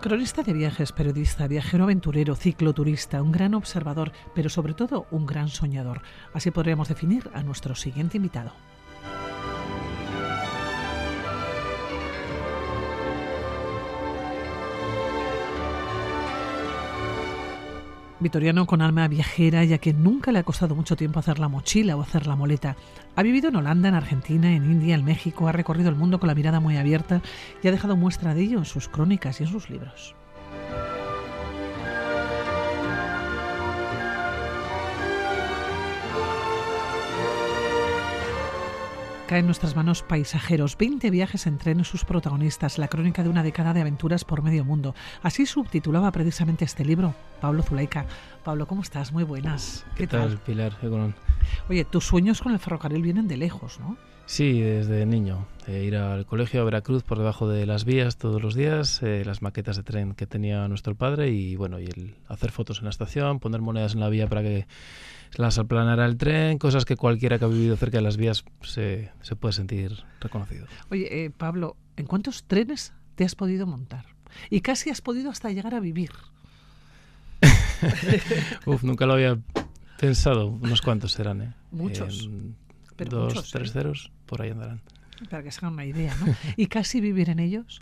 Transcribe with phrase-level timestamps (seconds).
[0.00, 5.48] Cronista de viajes, periodista, viajero aventurero, cicloturista, un gran observador, pero sobre todo un gran
[5.48, 6.00] soñador.
[6.32, 8.50] Así podríamos definir a nuestro siguiente invitado.
[18.20, 21.96] Vitoriano con alma viajera, ya que nunca le ha costado mucho tiempo hacer la mochila
[21.96, 22.76] o hacer la moleta.
[23.16, 26.26] Ha vivido en Holanda, en Argentina, en India, en México, ha recorrido el mundo con
[26.26, 27.22] la mirada muy abierta
[27.62, 30.14] y ha dejado muestra de ello en sus crónicas y en sus libros.
[39.30, 43.44] Cae en nuestras manos Paisajeros, 20 viajes en tren sus protagonistas, la crónica de una
[43.44, 44.92] década de aventuras por medio mundo.
[45.22, 48.06] Así subtitulaba precisamente este libro, Pablo Zulaika.
[48.42, 49.12] Pablo, ¿cómo estás?
[49.12, 49.86] Muy buenas.
[49.94, 50.76] ¿Qué, tal, Pilar?
[51.68, 53.96] Oye, tus sueños con el ferrocarril vienen de lejos, ¿no?
[54.30, 55.48] Sí, desde niño.
[55.66, 59.42] ir al colegio a Veracruz por debajo de las vías todos los días, eh, las
[59.42, 62.90] maquetas de tren que tenía nuestro padre y bueno, y el hacer fotos en la
[62.90, 64.68] estación, poner monedas en la vía para que
[65.34, 69.10] las aplanara el tren, cosas que cualquiera que ha vivido cerca de las vías se,
[69.20, 70.68] se puede sentir reconocido.
[70.92, 74.04] Oye, eh, Pablo, ¿en cuántos trenes te has podido montar?
[74.48, 76.12] Y casi has podido hasta llegar a vivir.
[78.64, 79.40] Uf, nunca lo había
[79.98, 80.46] pensado.
[80.46, 81.52] Unos cuantos serán, ¿eh?
[81.72, 82.30] Muchos.
[82.96, 83.72] dos, tres ¿eh?
[83.72, 84.80] ceros, por ahí andarán.
[85.28, 86.32] Para que se hagan una idea, ¿no?
[86.56, 87.80] ¿Y casi vivir en ellos?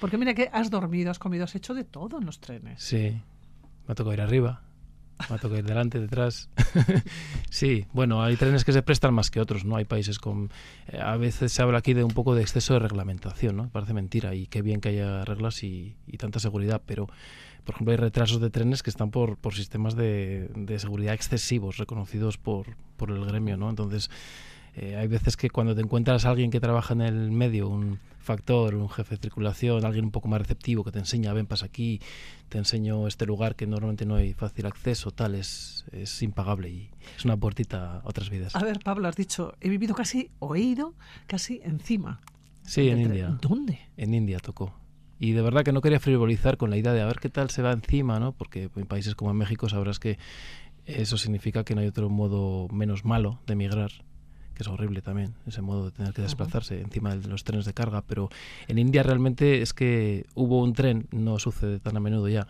[0.00, 2.82] Porque mira que has dormido, has comido, has hecho de todo en los trenes.
[2.82, 3.20] Sí.
[3.86, 4.62] Me ha tocado ir arriba,
[5.28, 6.48] me ha ir delante, detrás.
[7.50, 9.76] sí, bueno, hay trenes que se prestan más que otros, ¿no?
[9.76, 10.50] Hay países con...
[10.88, 13.68] Eh, a veces se habla aquí de un poco de exceso de reglamentación, ¿no?
[13.68, 17.08] Parece mentira y qué bien que haya reglas y, tanta seguridad, pero,
[17.64, 21.76] por ejemplo, hay retrasos de trenes que están por, por sistemas de, de seguridad excesivos
[21.76, 23.68] reconocidos por, por el gremio, ¿no?
[23.68, 24.10] Entonces
[24.74, 27.98] eh, hay veces que cuando te encuentras a alguien que trabaja en el medio, un
[28.20, 31.66] factor, un jefe de circulación, alguien un poco más receptivo que te enseña, ven, pasa
[31.66, 32.00] aquí,
[32.48, 36.90] te enseño este lugar que normalmente no hay fácil acceso, tal, es, es impagable y
[37.16, 38.54] es una puertita a otras vidas.
[38.54, 40.94] A ver, Pablo, has dicho, he vivido casi, oído,
[41.26, 42.20] casi encima.
[42.62, 43.36] Sí, en India.
[43.40, 43.80] ¿Dónde?
[43.96, 44.74] En India tocó.
[45.18, 47.50] Y de verdad que no quería frivolizar con la idea de a ver qué tal
[47.50, 48.32] se va encima, ¿no?
[48.32, 50.18] Porque en países como en México sabrás que
[50.86, 53.90] eso significa que no hay otro modo menos malo de emigrar
[54.62, 58.02] es horrible también, ese modo de tener que desplazarse encima de los trenes de carga,
[58.02, 58.28] pero
[58.68, 62.46] en India realmente es que hubo un tren, no sucede tan a menudo ya,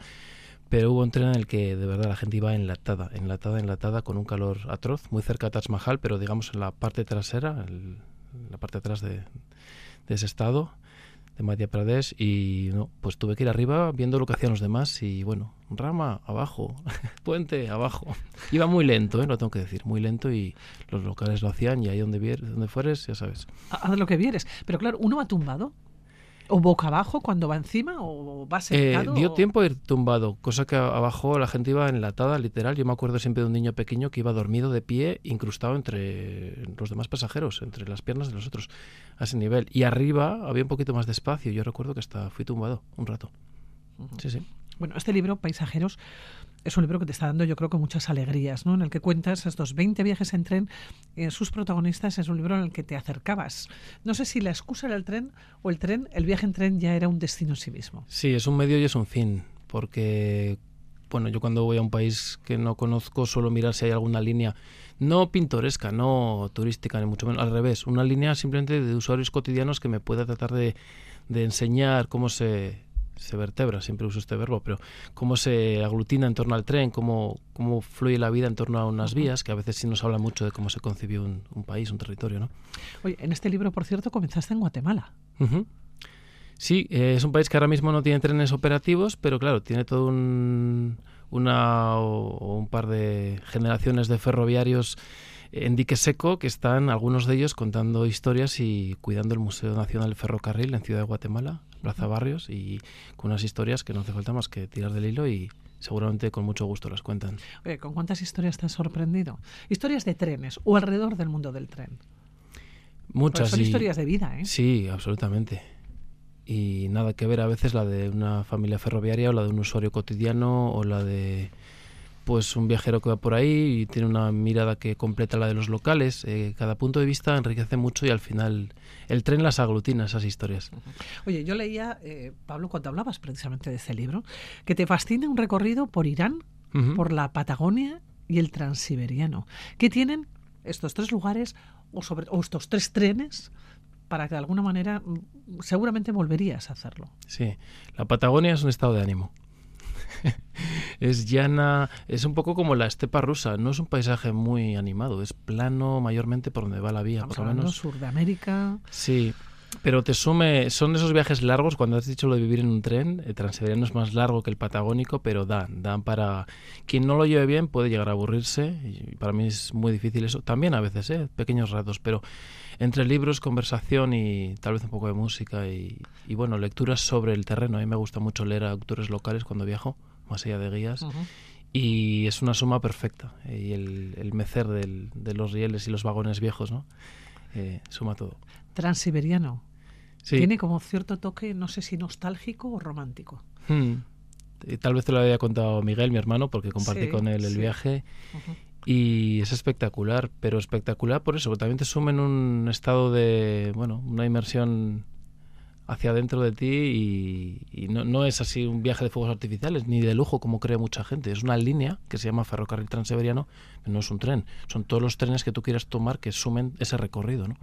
[0.68, 4.02] pero hubo un tren en el que de verdad la gente iba enlatada, enlatada, enlatada,
[4.02, 7.64] con un calor atroz, muy cerca de Taj Mahal, pero digamos en la parte trasera,
[7.66, 7.98] en
[8.50, 9.24] la parte atrás de,
[10.06, 10.72] de ese estado,
[11.40, 14.60] de Madhya Pradesh y no, pues tuve que ir arriba viendo lo que hacían los
[14.60, 16.76] demás y bueno, rama abajo,
[17.24, 18.14] puente abajo.
[18.52, 19.26] Iba muy lento, ¿eh?
[19.26, 20.54] lo tengo que decir, muy lento y
[20.90, 23.46] los locales lo hacían y ahí donde, donde fueres, ya sabes.
[23.70, 24.46] Haz lo que vieres.
[24.66, 25.72] Pero claro, uno va tumbado
[26.50, 29.14] ¿O boca abajo cuando va encima o va eh, sentado?
[29.14, 32.76] dio tiempo a ir tumbado, cosa que abajo la gente iba enlatada, literal.
[32.76, 36.66] Yo me acuerdo siempre de un niño pequeño que iba dormido de pie, incrustado entre
[36.76, 38.68] los demás pasajeros, entre las piernas de los otros,
[39.16, 39.68] a ese nivel.
[39.70, 41.52] Y arriba había un poquito más de espacio.
[41.52, 43.30] Yo recuerdo que hasta fui tumbado un rato.
[44.18, 44.46] Sí, sí.
[44.78, 45.98] Bueno, este libro, Paisajeros,
[46.64, 48.74] es un libro que te está dando yo creo que muchas alegrías, ¿no?
[48.74, 50.68] En el que cuentas estos 20 viajes en tren,
[51.16, 53.68] en sus protagonistas es un libro en el que te acercabas.
[54.04, 55.32] No sé si la excusa era el tren
[55.62, 58.04] o el tren, el viaje en tren ya era un destino en sí mismo.
[58.08, 60.58] Sí, es un medio y es un fin, porque
[61.10, 64.20] bueno, yo cuando voy a un país que no conozco suelo mirar si hay alguna
[64.20, 64.54] línea
[65.00, 69.80] no pintoresca, no turística, ni mucho menos, al revés, una línea simplemente de usuarios cotidianos
[69.80, 70.74] que me pueda tratar de
[71.30, 72.84] enseñar cómo se
[73.20, 74.80] se vertebra, siempre uso este verbo, pero
[75.12, 78.86] cómo se aglutina en torno al tren, cómo, cómo fluye la vida en torno a
[78.86, 81.90] unas vías, que a veces sí nos habla mucho de cómo se concibió un, país,
[81.90, 82.40] un territorio.
[82.40, 82.48] ¿no?
[83.04, 85.12] Oye, en este libro, por cierto, comenzaste en Guatemala.
[86.56, 89.84] Sí, eh, es un país que ahora mismo no tiene trenes operativos, pero claro, tiene
[89.84, 90.98] todo un,
[91.30, 94.96] una o un par de generaciones de ferroviarios
[95.52, 100.10] en dique seco que están algunos de ellos contando historias y cuidando el Museo Nacional
[100.10, 102.80] del Ferrocarril en Ciudad de Guatemala, Plaza Barrios, y
[103.16, 105.50] con unas historias que no hace falta más que tirar del hilo y
[105.80, 107.38] seguramente con mucho gusto las cuentan.
[107.64, 109.40] Oye, ¿con cuántas historias te has sorprendido?
[109.68, 111.98] Historias de trenes o alrededor del mundo del tren.
[113.12, 113.50] Muchas.
[113.50, 114.44] son historias de vida, ¿eh?
[114.44, 115.62] Sí, absolutamente.
[116.46, 119.58] Y nada que ver a veces la de una familia ferroviaria o la de un
[119.58, 121.50] usuario cotidiano o la de
[122.24, 125.54] pues un viajero que va por ahí y tiene una mirada que completa la de
[125.54, 126.24] los locales.
[126.24, 128.72] Eh, cada punto de vista enriquece mucho y al final
[129.08, 130.70] el tren las aglutina, esas historias.
[131.26, 134.24] Oye, yo leía, eh, Pablo, cuando hablabas precisamente de ese libro,
[134.64, 136.44] que te fascina un recorrido por Irán,
[136.94, 139.44] por la Patagonia y el Transiberiano.
[139.76, 140.28] ¿Qué tienen
[140.62, 141.56] estos tres lugares
[141.92, 143.50] o, sobre, o estos tres trenes
[144.10, 147.08] para que de alguna manera mm, seguramente volverías a hacerlo.
[147.26, 147.56] Sí,
[147.96, 149.32] la Patagonia es un estado de ánimo.
[151.00, 155.22] Es llana, es un poco como la estepa rusa, no es un paisaje muy animado,
[155.22, 157.74] es plano mayormente por donde va la vía, por lo menos.
[157.74, 158.78] Sur de América.
[158.90, 159.34] Sí,
[159.82, 162.82] pero te sume, son esos viajes largos, cuando has dicho lo de vivir en un
[162.82, 166.46] tren, el transiberiano es más largo que el patagónico, pero dan, dan para...
[166.86, 170.24] Quien no lo lleve bien puede llegar a aburrirse, y para mí es muy difícil
[170.24, 171.28] eso, también a veces, ¿eh?
[171.34, 172.22] pequeños ratos, pero
[172.80, 175.98] entre libros, conversación y tal vez un poco de música y,
[176.34, 177.76] bueno, lecturas sobre el terreno.
[177.76, 179.96] A mí me gusta mucho leer a autores locales cuando viajo,
[180.28, 181.04] más allá de guías.
[181.74, 183.34] Y es una suma perfecta.
[183.46, 186.86] Y el, el mecer del, de los rieles y los vagones viejos, ¿no?
[187.54, 188.36] Eh, suma todo.
[188.74, 189.62] Transiberiano.
[190.28, 193.42] Tiene como cierto toque, no sé si nostálgico o romántico.
[193.68, 194.02] Hmm.
[194.80, 198.04] Tal vez te lo había contado Miguel, mi hermano, porque compartí con él el viaje.
[198.86, 203.72] Y es espectacular, pero espectacular por eso, porque también te suma en un estado de,
[203.74, 205.04] bueno, una inmersión
[205.90, 210.00] hacia adentro de ti y, no, no, es así un viaje de fuegos artificiales ni
[210.00, 211.32] de lujo como cree mucha gente.
[211.32, 213.48] Es una línea que se llama ferrocarril transiberiano,
[213.86, 214.44] no es un tren.
[214.68, 217.48] Son todos los trenes que tú quieras tomar que sumen ese recorrido.
[217.48, 217.56] ¿no?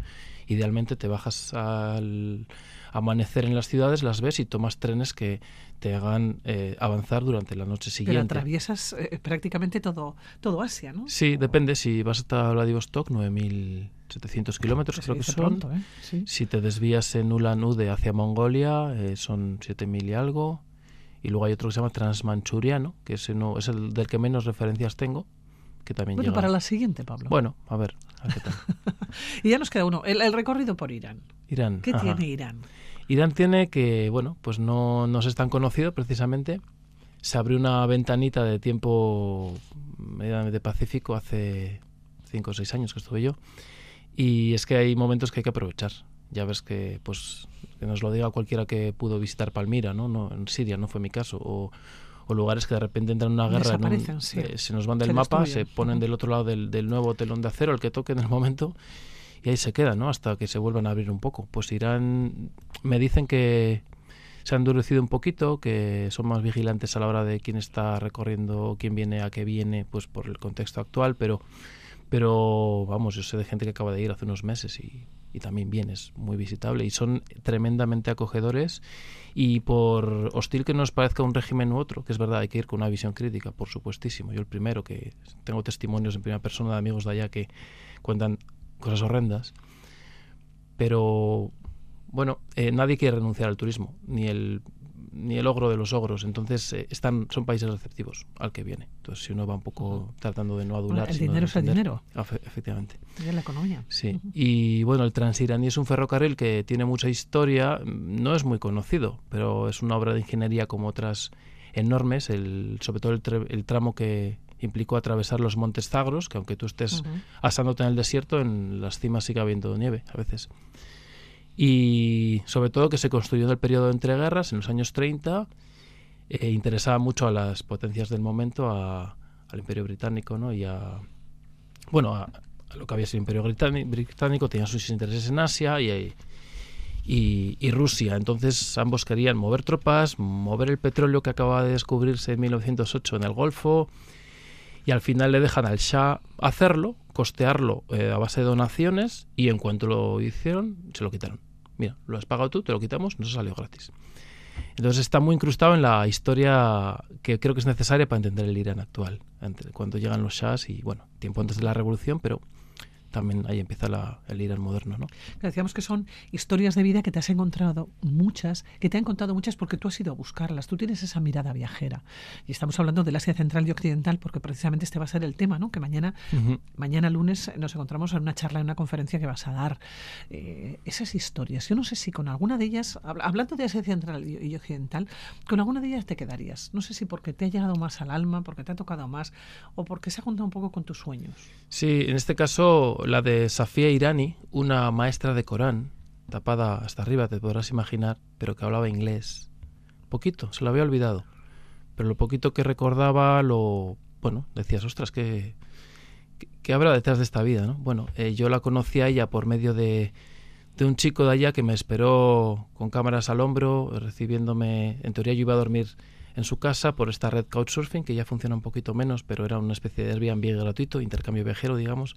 [0.46, 2.48] Idealmente te bajas al
[2.92, 5.40] amanecer en las ciudades, las ves y tomas trenes que
[5.80, 8.28] te hagan eh, avanzar durante la noche siguiente.
[8.28, 11.08] Pero atraviesas eh, prácticamente todo, todo Asia, ¿no?
[11.08, 11.76] Sí, depende.
[11.76, 13.10] Si vas hasta Vladivostok,
[14.10, 15.60] 9.700 kilómetros creo que son.
[15.74, 16.24] ¿eh?
[16.26, 20.62] Si te desvías en Ulan Ude hacia Mongolia, son 7.000 y algo.
[21.24, 24.18] Y luego hay otro que se llama Transmanchuriano, que ese no, es el del que
[24.18, 25.26] menos referencias tengo,
[25.84, 27.30] que también bueno, para la siguiente, Pablo.
[27.30, 27.96] Bueno, a ver,
[28.34, 28.54] qué tal.
[29.44, 31.22] y ya nos queda uno, el, recorrido por Irán.
[31.50, 31.82] Irán.
[31.82, 32.62] ¿Qué tiene Irán?
[33.08, 36.62] Irán tiene que, bueno, pues no, no es tan conocido precisamente.
[37.22, 39.54] Se abrió una ventanita de tiempo
[39.98, 41.82] medianamente pacífico hace
[42.26, 43.36] cinco o seis años que estuve yo.
[44.18, 45.92] Y es que hay momentos que hay que aprovechar.
[46.32, 47.48] Ya ves que, pues,
[47.80, 50.10] que nos lo diga cualquiera que pudo visitar Palmira, ¿no?
[50.10, 51.38] no en Siria no fue mi caso.
[51.40, 51.72] O,
[52.34, 53.80] lugares que de repente entran en una guerra,
[54.36, 57.42] eh, se nos van del mapa, se ponen del otro lado del, del nuevo telón
[57.42, 58.76] de acero, el que toque en el momento,
[59.44, 60.10] y ahí se queda, ¿no?
[60.10, 61.48] Hasta que se vuelvan a abrir un poco.
[61.50, 62.50] Pues Irán,
[62.84, 63.82] me dicen que
[64.44, 68.00] se ha endurecido un poquito, que son más vigilantes a la hora de quién está
[68.00, 71.40] recorriendo, quién viene a qué viene, pues por el contexto actual, pero,
[72.10, 75.40] pero vamos, yo sé de gente que acaba de ir hace unos meses y, y
[75.40, 78.82] también viene, es muy visitable y son tremendamente acogedores
[79.36, 82.58] y por hostil que nos parezca un régimen u otro, que es verdad, hay que
[82.58, 84.34] ir con una visión crítica, por supuestísimo.
[84.34, 85.14] Yo el primero que
[85.44, 87.48] tengo testimonios en primera persona de amigos de allá que
[88.02, 88.40] cuentan
[88.80, 89.54] cosas horrendas.
[90.76, 91.52] Pero
[92.08, 94.62] bueno, eh, nadie quiere renunciar al turismo, ni el
[95.12, 96.24] ni el ogro de los ogros.
[96.24, 98.88] Entonces, eh, están, son países receptivos al que viene.
[98.98, 101.10] Entonces, si uno va un poco tratando de no adular.
[101.10, 102.04] el dinero es el dinero.
[102.16, 103.00] efectivamente.
[103.20, 103.84] Y la economía.
[103.90, 104.20] Sí.
[104.34, 107.80] Y bueno, el Transiraní es un ferrocarril que tiene mucha historia.
[107.86, 111.32] No es muy conocido, pero es una obra de ingeniería como otras
[111.74, 112.30] enormes.
[112.30, 116.66] El, sobre todo el, el tramo que, implicó atravesar los montes Zagros, que aunque tú
[116.66, 117.04] estés
[117.42, 120.50] asándote en el desierto, en las cimas sigue habiendo nieve a veces.
[121.58, 125.48] Y sobre todo que se construyó en el periodo de entreguerras, en los años 30,
[126.30, 130.54] e interesaba mucho a las potencias del momento, al Imperio Británico, ¿no?
[130.54, 131.00] Y a,
[131.92, 132.30] bueno, a,
[132.76, 133.44] lo que había sido el Imperio
[133.88, 136.14] Británico, tenía sus intereses en Asia y,
[137.04, 138.16] y, y, Rusia.
[138.16, 143.24] Entonces ambos querían mover tropas, mover el petróleo que acababa de descubrirse en 1908 en
[143.24, 143.90] el Golfo,
[144.88, 149.50] y al final le dejan al Shah hacerlo, costearlo eh, a base de donaciones y
[149.50, 151.47] en cuanto lo hicieron, se lo quitaron.
[151.78, 153.92] Mira, lo has pagado tú, te lo quitamos, no se salió gratis.
[154.76, 158.58] Entonces está muy incrustado en la historia que creo que es necesaria para entender el
[158.58, 159.20] Irán actual,
[159.74, 162.42] cuando llegan los Shahs y, bueno, tiempo antes de la revolución, pero
[163.12, 164.98] también ahí empieza la, el Irán moderno.
[164.98, 165.08] ¿no?
[165.42, 169.34] Decíamos que son historias de vida que te has encontrado muchas, que te han contado
[169.34, 172.04] muchas porque tú has ido a buscarlas, tú tienes esa mirada viajera.
[172.48, 175.36] Y estamos hablando del Asia Central y Occidental porque precisamente este va a ser el
[175.36, 175.72] tema, ¿no?
[175.72, 176.14] que mañana,
[176.76, 179.80] mañana lunes nos encontramos en una charla, en una conferencia que vas a dar.
[180.30, 184.28] Eh, esas historias, yo no sé si con alguna de ellas, hablando de Asia Central
[184.28, 185.08] y Occidental,
[185.48, 186.72] con alguna de ellas te quedarías.
[186.74, 189.34] No sé si porque te ha llegado más al alma, porque te ha tocado más
[189.76, 191.36] o porque se ha juntado un poco con tus sueños.
[191.70, 195.92] Sí, en este caso la de Safia Irani, una maestra de Corán,
[196.30, 199.50] tapada hasta arriba, te podrás imaginar, pero que hablaba inglés.
[200.10, 201.26] Poquito, se lo había olvidado.
[201.96, 203.98] Pero lo poquito que recordaba, lo.
[204.22, 205.56] Bueno, decías, ostras, que.
[206.62, 207.66] ¿Qué habrá detrás de esta vida?
[207.66, 207.76] ¿no?
[207.76, 210.14] Bueno, eh, yo la conocí a ella por medio de,
[210.76, 215.00] de un chico de allá que me esperó con cámaras al hombro, recibiéndome.
[215.04, 215.88] En teoría, yo iba a dormir
[216.36, 219.58] en su casa por esta red Couchsurfing, que ya funciona un poquito menos, pero era
[219.58, 222.16] una especie de Airbnb gratuito, intercambio viajero, digamos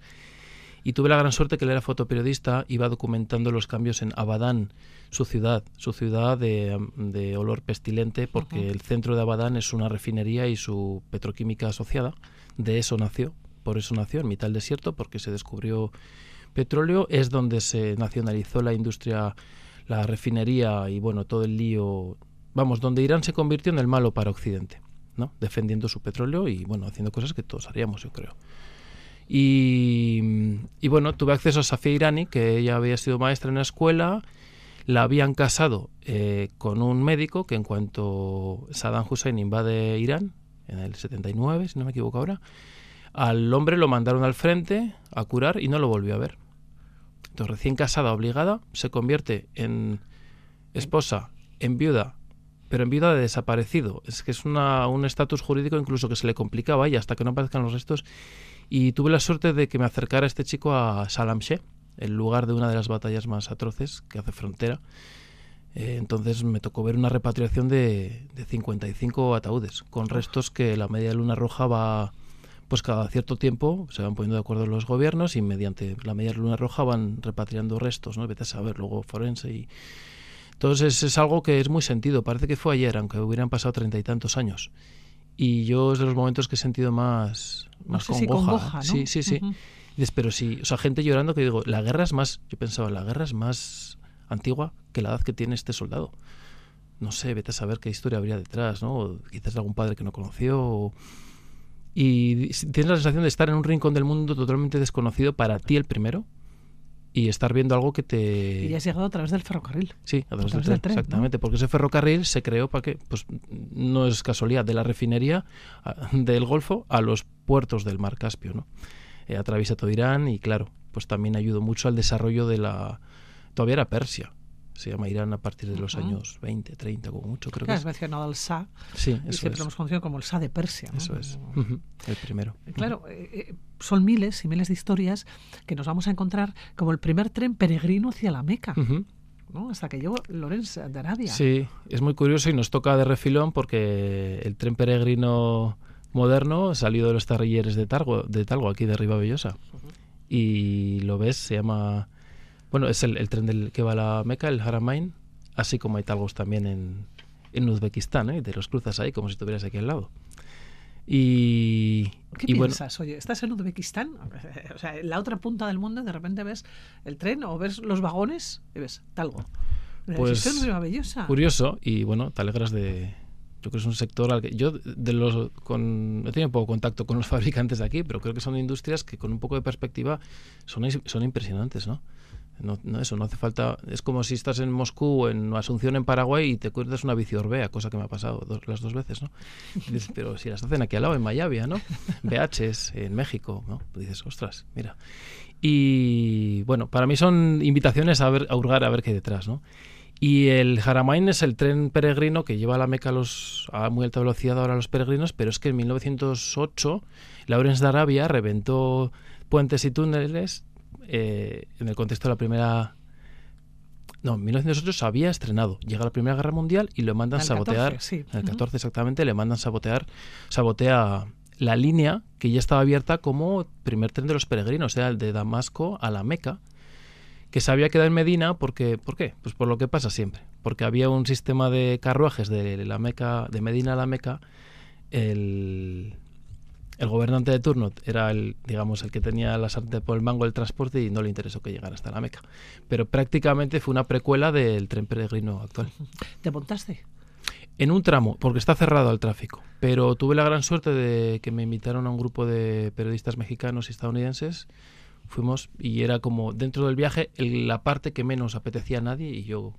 [0.83, 4.73] Y tuve la gran suerte que él era fotoperiodista, iba documentando los cambios en Abadán,
[5.11, 9.89] su ciudad, su ciudad de, de olor pestilente, porque el centro de Abadán es una
[9.89, 12.13] refinería y su petroquímica asociada.
[12.57, 13.33] De eso nació,
[13.63, 15.91] por eso nació, en mitad del desierto, porque se descubrió
[16.53, 17.07] petróleo.
[17.09, 19.35] Es donde se nacionalizó la industria,
[19.87, 22.17] la refinería y bueno, todo el lío.
[22.53, 24.81] Vamos, donde Irán se convirtió en el malo para Occidente,
[25.15, 25.31] ¿no?
[25.39, 28.35] Defendiendo su petróleo y bueno, haciendo cosas que todos haríamos, yo creo.
[29.33, 33.61] Y, y, bueno, tuve acceso a Safia Irani, que ella había sido maestra en la
[33.61, 34.23] escuela,
[34.87, 40.33] la habían casado eh, con un médico que en cuanto Saddam Hussein invade Irán,
[40.67, 42.41] en el 79, si no me equivoco ahora,
[43.13, 46.37] al hombre lo mandaron al frente a curar y no lo volvió a ver.
[47.29, 50.01] Entonces, recién casada, obligada, se convierte en
[50.73, 51.29] esposa,
[51.61, 52.15] en viuda,
[52.67, 54.03] pero en viuda de desaparecido.
[54.05, 57.23] Es que es una, un estatus jurídico incluso que se le complicaba y hasta que
[57.23, 58.03] no aparezcan los restos
[58.73, 61.59] y tuve la suerte de que me acercara este chico a Salamche,
[61.97, 64.79] el lugar de una de las batallas más atroces que hace frontera.
[65.75, 70.87] Eh, entonces me tocó ver una repatriación de, de 55 ataúdes, con restos que la
[70.87, 72.13] media luna roja va,
[72.69, 76.31] pues cada cierto tiempo se van poniendo de acuerdo los gobiernos y mediante la media
[76.31, 78.25] luna roja van repatriando restos, ¿no?
[78.25, 79.67] Vete a saber, luego forense y...
[80.53, 83.99] Entonces es algo que es muy sentido, parece que fue ayer, aunque hubieran pasado treinta
[83.99, 84.71] y tantos años.
[85.43, 88.19] Y yo es de los momentos que he sentido más, más congoja.
[88.19, 88.83] Sí, congoja ¿no?
[88.83, 89.39] sí, sí, sí.
[89.41, 89.55] Uh -huh.
[89.97, 92.91] dices, pero sí, o sea, gente llorando que digo, la guerra es más, yo pensaba,
[92.91, 93.97] la guerra es más
[94.29, 96.11] antigua que la edad que tiene este soldado.
[96.99, 98.93] No sé, vete a saber qué historia habría detrás, ¿no?
[98.93, 100.61] O quizás algún padre que no conoció.
[100.61, 100.93] O...
[101.95, 105.75] Y tienes la sensación de estar en un rincón del mundo totalmente desconocido para ti
[105.75, 106.23] el primero
[107.13, 108.65] y estar viendo algo que te...
[108.65, 109.93] Y has llegado a través del ferrocarril.
[110.03, 110.99] Sí, a través, a través del, tren, del, tren, ¿no?
[111.01, 115.45] exactamente, porque ese ferrocarril se creó para que, pues no es casualidad, de la refinería
[116.11, 118.67] del Golfo a los puertos del Mar Caspio, ¿no?
[119.27, 123.01] Eh, atraviesa todo Irán y claro, pues también ayudó mucho al desarrollo de la...
[123.53, 124.31] Todavía era Persia,
[124.81, 126.05] se llama Irán a partir de los uh -huh.
[126.05, 128.67] años 20, 30, como mucho, creo claro, que es mencionado el Shah.
[128.95, 130.89] Sí, eso y siempre hemos conocido como el Shah de Persia.
[130.91, 130.97] ¿no?
[130.97, 131.79] Eso es, uh -huh.
[132.07, 132.55] el primero.
[132.73, 135.27] Claro, eh, son miles y miles de historias
[135.67, 138.73] que nos vamos a encontrar como el primer tren peregrino hacia la Meca.
[138.75, 139.05] Uh -huh.
[139.53, 139.69] ¿no?
[139.69, 141.31] Hasta que llegó Lorenz de Arabia.
[141.31, 145.77] Sí, es muy curioso y nos toca de refilón porque el tren peregrino
[146.13, 149.57] moderno salió de los talleres de Talgo, de Talgo aquí de Ribavellosa.
[150.27, 152.07] Y lo ves, se llama...
[152.71, 155.13] Bueno, es el, el tren del que va a la Meca, el Haramain,
[155.55, 157.05] así como hay talgos también en,
[157.53, 158.41] en Uzbekistán, ¿eh?
[158.41, 160.09] te los cruzas ahí como si estuvieras aquí al lado.
[161.07, 162.97] Y, ¿Qué y piensas?
[162.97, 164.11] Bueno, Oye, ¿estás en Uzbekistán?
[164.75, 166.63] O sea, en la otra punda del mundo de repente ves
[167.05, 169.45] el tren o ves los vagones y ves talgo.
[170.05, 171.27] Pues es maravillosa.
[171.27, 173.13] curioso y bueno, te alegras de...
[173.61, 176.65] Yo creo que es un sector al que yo de los con he tenido poco
[176.65, 179.55] contacto con los fabricantes de aquí, pero creo que son industrias que con un poco
[179.55, 180.19] de perspectiva
[180.65, 182.01] son, son impresionantes, ¿no?
[182.59, 183.77] No, eso, no hace falta.
[183.87, 187.15] Es como si estás en Moscú o en Asunción, en Paraguay, y te cuentas una
[187.15, 189.31] bici Orbea, cosa que me ha pasado las dos veces, ¿no?
[190.13, 191.81] Pero si las hacen aquí al lado, en Mayavia, ¿no?
[192.23, 193.81] BHs, en México, ¿no?
[193.95, 194.95] Dices, ostras, mira.
[195.61, 199.47] Y bueno, para mí son invitaciones a, ver, a hurgar a ver qué hay detrás,
[199.47, 199.61] ¿no?
[200.19, 203.89] Y el Haramain es el tren peregrino que lleva a la Meca a, los, a
[203.89, 207.03] muy alta velocidad ahora a los peregrinos, pero es que en 1908
[207.47, 209.11] Lawrence de Arabia reventó
[209.49, 210.63] puentes y túneles
[211.07, 212.95] eh, en el contexto de la primera...
[214.23, 215.79] No, en 1908 se había estrenado.
[215.79, 217.93] Llega la Primera Guerra Mundial y lo mandan sabotear.
[217.93, 218.25] 14, sí.
[218.31, 220.05] En el 14 exactamente, le mandan sabotear,
[220.49, 221.25] sabotea
[221.57, 225.17] la línea que ya estaba abierta como primer tren de los peregrinos, o sea, el
[225.17, 226.59] de Damasco a la Meca,
[227.51, 229.35] que se había quedado en Medina porque, ¿por qué?
[229.41, 233.47] Pues por lo que pasa siempre, porque había un sistema de carruajes de la Meca,
[233.51, 234.39] de Medina a la Meca,
[235.11, 236.15] el,
[237.01, 240.43] el gobernante de turno era el, digamos, el que tenía la sartén por el mango
[240.43, 242.43] del transporte y no le interesó que llegara hasta la Meca.
[242.87, 245.89] Pero prácticamente fue una precuela del tren peregrino actual.
[246.41, 247.03] ¿Te montaste?
[247.79, 249.63] En un tramo, porque está cerrado al tráfico.
[249.79, 253.87] Pero tuve la gran suerte de que me invitaron a un grupo de periodistas mexicanos
[253.87, 254.67] y estadounidenses.
[255.27, 259.29] Fuimos y era como dentro del viaje el, la parte que menos apetecía a nadie
[259.29, 259.73] y yo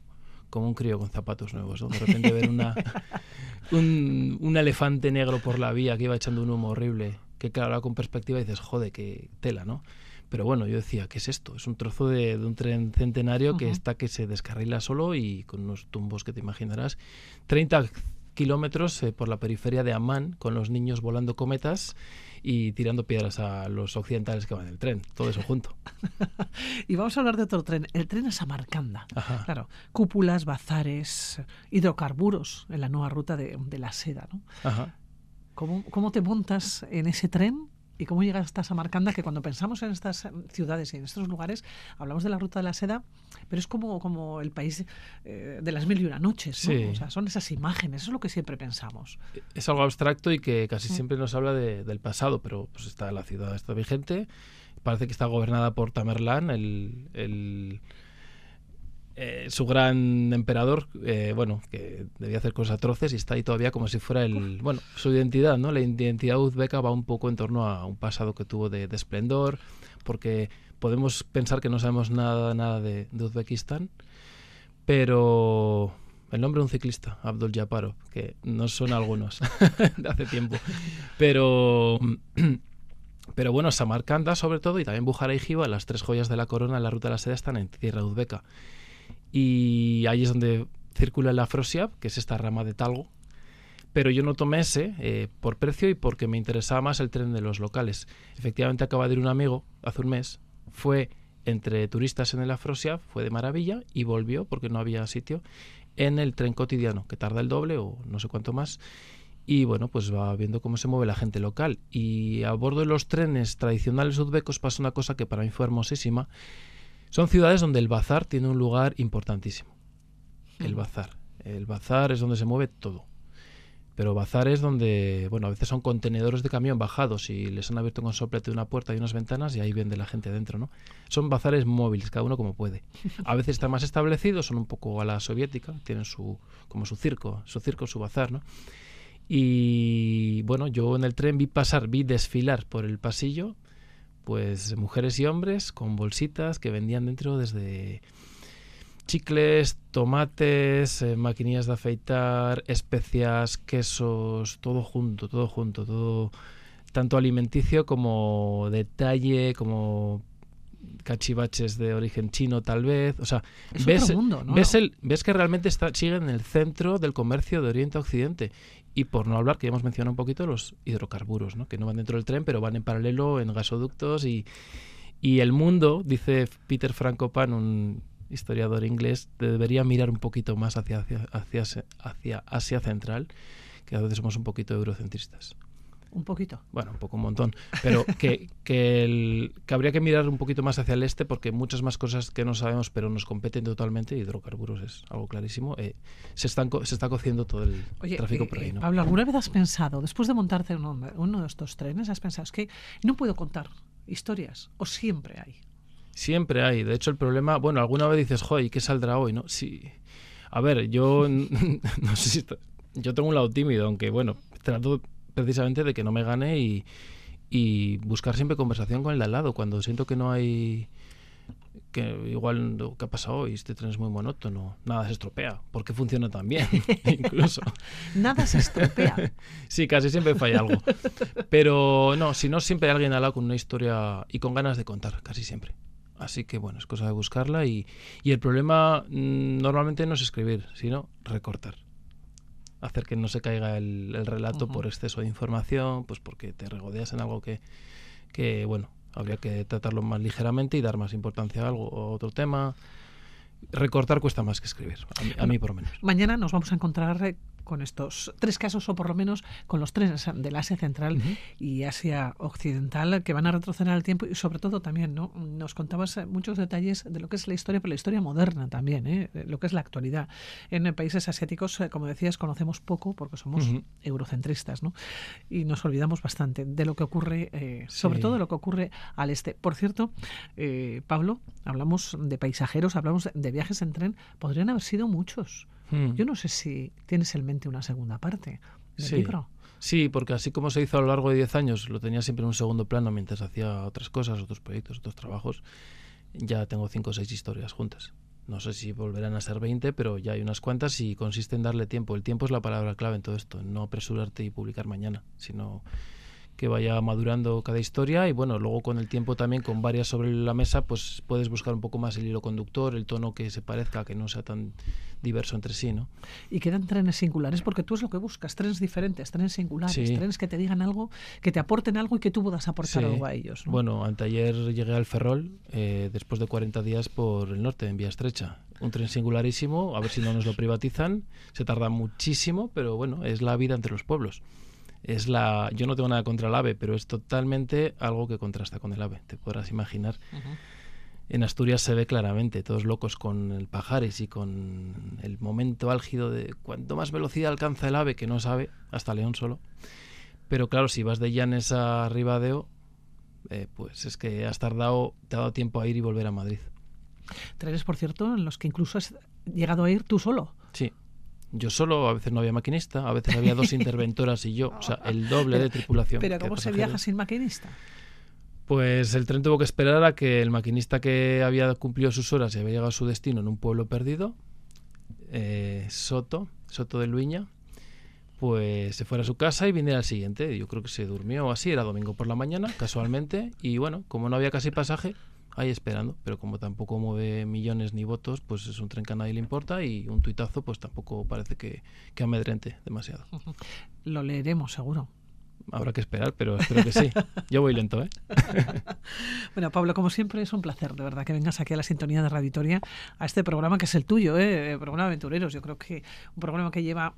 [0.50, 1.82] como un crío con zapatos nuevos.
[1.82, 1.88] ¿no?
[1.88, 2.74] De repente ver una,
[3.70, 7.80] un, un, elefante negro por la vía que iba echando un humo horrible, que claro,
[7.80, 9.82] con perspectiva dices, joder, qué tela, ¿no?
[10.28, 11.56] Pero bueno, yo decía, ¿qué es esto?
[11.56, 13.58] Es un trozo de, de un tren centenario uh -huh.
[13.58, 16.96] que está que se descarrila solo y con unos tumbos que te imaginarás.
[17.48, 17.90] 30
[18.34, 21.96] kilómetros eh, por la periferia de Amán, con los niños volando cometas
[22.42, 25.76] y tirando piedras a los occidentales que van en el tren, todo eso junto.
[26.88, 29.06] y vamos a hablar de otro tren, el tren a Samarcanda.
[29.14, 29.44] Ajá.
[29.44, 34.40] Claro, cúpulas, bazares, hidrocarburos en la nueva ruta de, de la seda, ¿no?
[34.64, 34.96] Ajá.
[35.54, 37.68] ¿Cómo, ¿Cómo te montas en ese tren
[37.98, 41.64] y cómo llega hasta Samarcanda, que cuando pensamos en estas ciudades y en estos lugares,
[41.98, 43.02] hablamos de la ruta de la seda,
[43.48, 44.84] pero es como, como el país
[45.24, 46.90] eh, de las mil y una noches, ¿no?
[46.90, 49.18] O sea, son esas imágenes, eso es lo que siempre pensamos.
[49.54, 53.22] Es algo abstracto y que casi siempre nos habla del pasado, pero pues está la
[53.22, 54.28] ciudad está vigente,
[54.82, 57.80] parece que está gobernada por Tamerlán, el
[59.14, 63.70] eh, su gran emperador, eh, bueno, que debía hacer cosas atroces y está ahí todavía
[63.70, 65.70] como si fuera el, bueno, su identidad, ¿no?
[65.70, 69.58] La identidad uzbeca va un poco en torno a un pasado que tuvo de, esplendor,
[70.02, 73.90] porque podemos pensar que no sabemos nada, nada de, Uzbekistán,
[74.86, 75.92] pero
[76.30, 79.40] el nombre de un ciclista, Abdul Yaparo, que no son algunos
[79.98, 80.56] de hace tiempo,
[81.18, 81.98] pero...
[83.36, 86.46] Pero bueno, Samarcanda sobre todo y también Bujara y Jiva, las tres joyas de la
[86.46, 88.42] corona en la ruta de la seda están en tierra uzbeca
[89.32, 93.08] y ahí es donde circula la Afrosiab, que es esta rama de talgo.
[93.92, 97.32] Pero yo no tomé ese eh, por precio y porque me interesaba más el tren
[97.32, 98.06] de los locales.
[98.38, 101.10] Efectivamente acaba de ir un amigo hace un mes, fue
[101.44, 105.42] entre turistas en el Afrosiab, fue de maravilla y volvió porque no había sitio
[105.96, 108.80] en el tren cotidiano, que tarda el doble o no sé cuánto más.
[109.44, 111.80] Y bueno, pues va viendo cómo se mueve la gente local.
[111.90, 115.66] Y a bordo de los trenes tradicionales uzbecos pasa una cosa que para mí fue
[115.66, 116.28] hermosísima,
[117.12, 119.76] son ciudades donde el bazar tiene un lugar importantísimo.
[120.58, 121.10] El bazar.
[121.40, 123.04] El bazar es donde se mueve todo.
[123.94, 127.76] Pero bazar es donde, bueno, a veces son contenedores de camión bajados y les han
[127.76, 130.70] abierto con soplete una puerta y unas ventanas y ahí vende la gente dentro, ¿no?
[131.10, 132.82] Son bazares móviles, cada uno como puede.
[133.26, 136.38] A veces están más establecidos, son un poco a la soviética, tienen su,
[136.68, 138.40] como su circo, su circo, su bazar, ¿no?
[139.28, 143.54] Y bueno, yo en el tren vi pasar, vi desfilar por el pasillo
[144.24, 148.02] pues mujeres y hombres con bolsitas que vendían dentro desde
[149.06, 156.30] chicles, tomates, eh, maquinillas de afeitar, especias, quesos, todo junto, todo junto, todo
[156.92, 160.22] tanto alimenticio como detalle, como
[161.04, 163.42] cachivaches de origen chino tal vez, o sea,
[163.86, 164.12] ves,
[164.46, 168.00] ves, el, ves que realmente está, sigue en el centro del comercio de Oriente a
[168.02, 168.52] Occidente
[168.94, 171.66] y por no hablar, que ya hemos mencionado un poquito, los hidrocarburos, ¿no?
[171.66, 174.44] que no van dentro del tren, pero van en paralelo en gasoductos y,
[175.20, 180.98] y el mundo, dice Peter Frankopan, un historiador inglés, debería mirar un poquito más hacia,
[180.98, 183.28] hacia, hacia, hacia Asia Central,
[183.84, 185.56] que a veces somos un poquito eurocentristas.
[186.12, 186.60] Un poquito.
[186.72, 187.54] Bueno, un poco un montón.
[187.82, 191.52] Pero que, que, el, que habría que mirar un poquito más hacia el este porque
[191.52, 194.16] muchas más cosas que no sabemos pero nos competen totalmente.
[194.16, 195.74] Hidrocarburos es algo clarísimo.
[195.78, 195.96] Eh,
[196.34, 197.82] se, están, se está cociendo todo el
[198.16, 198.68] tráfico por ahí.
[198.68, 198.82] Eh, ¿no?
[198.82, 202.44] Pablo, ¿alguna vez has pensado, después de montarte en uno de estos trenes, has pensado,
[202.44, 202.68] es que
[203.02, 203.70] no puedo contar
[204.06, 205.56] historias o siempre hay?
[206.10, 206.82] Siempre hay.
[206.82, 209.32] De hecho, el problema, bueno, alguna vez dices, joder, ¿y qué saldrá hoy?
[209.32, 209.82] no Sí.
[210.50, 211.26] A ver, yo
[212.02, 212.46] no sé si...
[212.94, 215.00] Yo tengo un lado tímido, aunque bueno, trato
[215.34, 216.84] precisamente de que no me gane y,
[217.50, 219.52] y buscar siempre conversación con el de al lado.
[219.52, 220.88] Cuando siento que no hay
[221.90, 225.60] que igual lo que ha pasado hoy, este tren es muy monótono, nada se estropea,
[225.70, 226.66] porque funciona tan bien,
[227.04, 227.60] incluso.
[228.14, 229.32] nada se estropea.
[229.68, 230.82] sí, casi siempre falla algo.
[231.50, 234.76] Pero no, si no, siempre hay alguien al lado con una historia y con ganas
[234.76, 235.74] de contar, casi siempre.
[236.18, 237.86] Así que bueno, es cosa de buscarla y,
[238.22, 241.81] y el problema mm, normalmente no es escribir, sino recortar
[242.82, 247.12] hacer que no se caiga el, relato por exceso de información, pues porque te regodeas
[247.12, 247.60] en algo que,
[248.32, 252.30] que, bueno, habría que tratarlo más ligeramente y dar más importancia a algo o otro
[252.30, 252.74] tema.
[253.70, 254.98] Recortar cuesta más que escribir,
[255.38, 255.92] a mí, por lo menos.
[256.02, 259.80] Mañana nos vamos a encontrar eh, con estos tres casos, o por lo menos con
[259.80, 261.20] los tres del Asia Central
[261.58, 265.32] y Asia Occidental, que van a retroceder el tiempo y sobre todo también, ¿no?
[265.36, 268.68] Nos contabas eh, muchos detalles de lo que es la historia, pero la historia moderna
[268.68, 269.30] también, ¿eh?
[269.46, 270.28] lo que es la actualidad.
[270.70, 273.64] En países asiáticos, eh, como decías, conocemos poco porque somos
[274.02, 274.94] eurocentristas, ¿no?
[275.48, 278.90] Y nos olvidamos bastante de lo que ocurre, eh, sobre todo de lo que ocurre
[279.16, 279.54] al este.
[279.54, 280.12] Por cierto,
[281.06, 285.68] Pablo, hablamos de paisajeros, hablamos de viajes en tren, podrían haber sido muchos.
[285.92, 286.14] Hmm.
[286.14, 288.60] Yo no sé si tienes en mente una segunda parte
[288.96, 289.16] del sí.
[289.16, 289.48] libro.
[289.78, 292.44] Sí, porque así como se hizo a lo largo de 10 años, lo tenía siempre
[292.44, 295.62] en un segundo plano mientras hacía otras cosas, otros proyectos, otros trabajos,
[296.32, 298.14] ya tengo 5 o 6 historias juntas.
[298.46, 301.62] No sé si volverán a ser 20, pero ya hay unas cuantas y consiste en
[301.62, 302.16] darle tiempo.
[302.16, 305.82] El tiempo es la palabra clave en todo esto, no apresurarte y publicar mañana, sino
[306.62, 310.32] que vaya madurando cada historia y bueno, luego con el tiempo también con varias sobre
[310.32, 313.62] la mesa, pues puedes buscar un poco más el hilo conductor, el tono que se
[313.62, 314.72] parezca, que no sea tan
[315.22, 316.08] diverso entre sí, ¿no?
[316.50, 320.38] Y quedan trenes singulares porque tú es lo que buscas, trenes diferentes, trenes singulares, trenes
[320.38, 323.34] que te digan algo, que te aporten algo y que tú puedas aportar algo a
[323.34, 323.66] ellos.
[323.66, 323.72] ¿no?
[323.72, 328.08] Bueno, anteayer llegué al Ferrol eh, después de 40 días por el norte, en vía
[328.08, 328.60] estrecha.
[328.78, 331.24] Un tren singularísimo, a ver si no nos lo privatizan.
[331.54, 334.42] Se tarda muchísimo, pero bueno, es la vida entre los pueblos
[335.04, 338.78] es la yo no tengo nada contra el ave pero es totalmente algo que contrasta
[338.78, 340.16] con el ave te podrás imaginar.
[341.28, 346.30] En Asturias se ve claramente todos locos con el pajares y con el momento álgido
[346.30, 349.58] de cuanto más velocidad alcanza el ave que no sabe hasta León solo.
[350.48, 352.68] Pero claro si vas de Llanes a Ribadeo
[353.50, 356.32] eh, pues es que has tardado te ha dado tiempo a ir y volver a
[356.32, 356.58] Madrid.
[357.56, 359.14] Trenes por cierto en los que incluso has
[359.52, 360.54] llegado a ir tú solo.
[360.72, 360.92] Sí
[361.52, 364.82] yo solo, a veces no había maquinista, a veces había dos interventoras y yo, o
[364.82, 366.20] sea, el doble de tripulación.
[366.20, 367.68] Pero ¿cómo se viaja sin maquinista?
[368.66, 372.54] Pues el tren tuvo que esperar a que el maquinista que había cumplido sus horas
[372.54, 374.34] y había llegado a su destino en un pueblo perdido,
[375.30, 377.48] eh, Soto, Soto de Luiña,
[378.38, 380.56] pues se fuera a su casa y viniera al siguiente.
[380.56, 384.28] Yo creo que se durmió así, era domingo por la mañana, casualmente, y bueno, como
[384.28, 385.14] no había casi pasaje,
[385.56, 389.16] ahí esperando, pero como tampoco mueve millones ni votos, pues es un tren que a
[389.16, 391.82] nadie le importa y un tuitazo pues tampoco parece que,
[392.14, 393.26] que amedrente demasiado.
[394.04, 395.08] Lo leeremos seguro.
[395.70, 397.10] Habrá que esperar, pero espero que sí.
[397.50, 398.08] Yo voy lento, ¿eh?
[399.54, 402.22] bueno, Pablo, como siempre, es un placer, de verdad, que vengas aquí a la sintonía
[402.22, 402.80] de Raditoria,
[403.18, 404.76] a este programa que es el tuyo, ¿eh?
[404.78, 405.52] programa Aventureros.
[405.52, 406.02] Yo creo que
[406.34, 407.14] un programa que lleva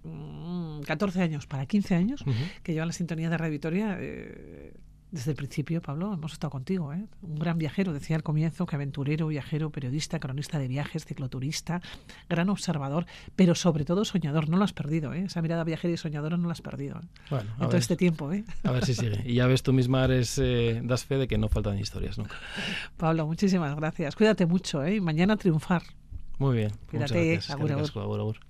[0.86, 2.24] 14 mm, años para 15 años,
[2.62, 3.96] que lleva la sintonía de Raditoria.
[3.98, 4.74] Eh,
[5.14, 6.92] desde el principio, Pablo, hemos estado contigo.
[6.92, 7.06] ¿eh?
[7.22, 11.80] Un gran viajero, decía al comienzo, que aventurero, viajero, periodista, cronista de viajes, cicloturista,
[12.28, 14.48] gran observador, pero sobre todo soñador.
[14.48, 15.24] No lo has perdido, ¿eh?
[15.26, 17.06] esa mirada viajera y soñadora no la has perdido ¿eh?
[17.30, 18.32] bueno, en todo este tiempo.
[18.32, 18.44] ¿eh?
[18.64, 19.22] A ver si sigue.
[19.24, 22.34] Y ya ves, tú misma eres, eh, das fe de que no faltan historias nunca.
[22.96, 24.16] Pablo, muchísimas gracias.
[24.16, 24.96] Cuídate mucho ¿eh?
[24.96, 25.82] y mañana triunfar.
[26.38, 26.72] Muy bien.
[26.90, 27.36] Cuídate.
[27.36, 28.44] Muchas gracias.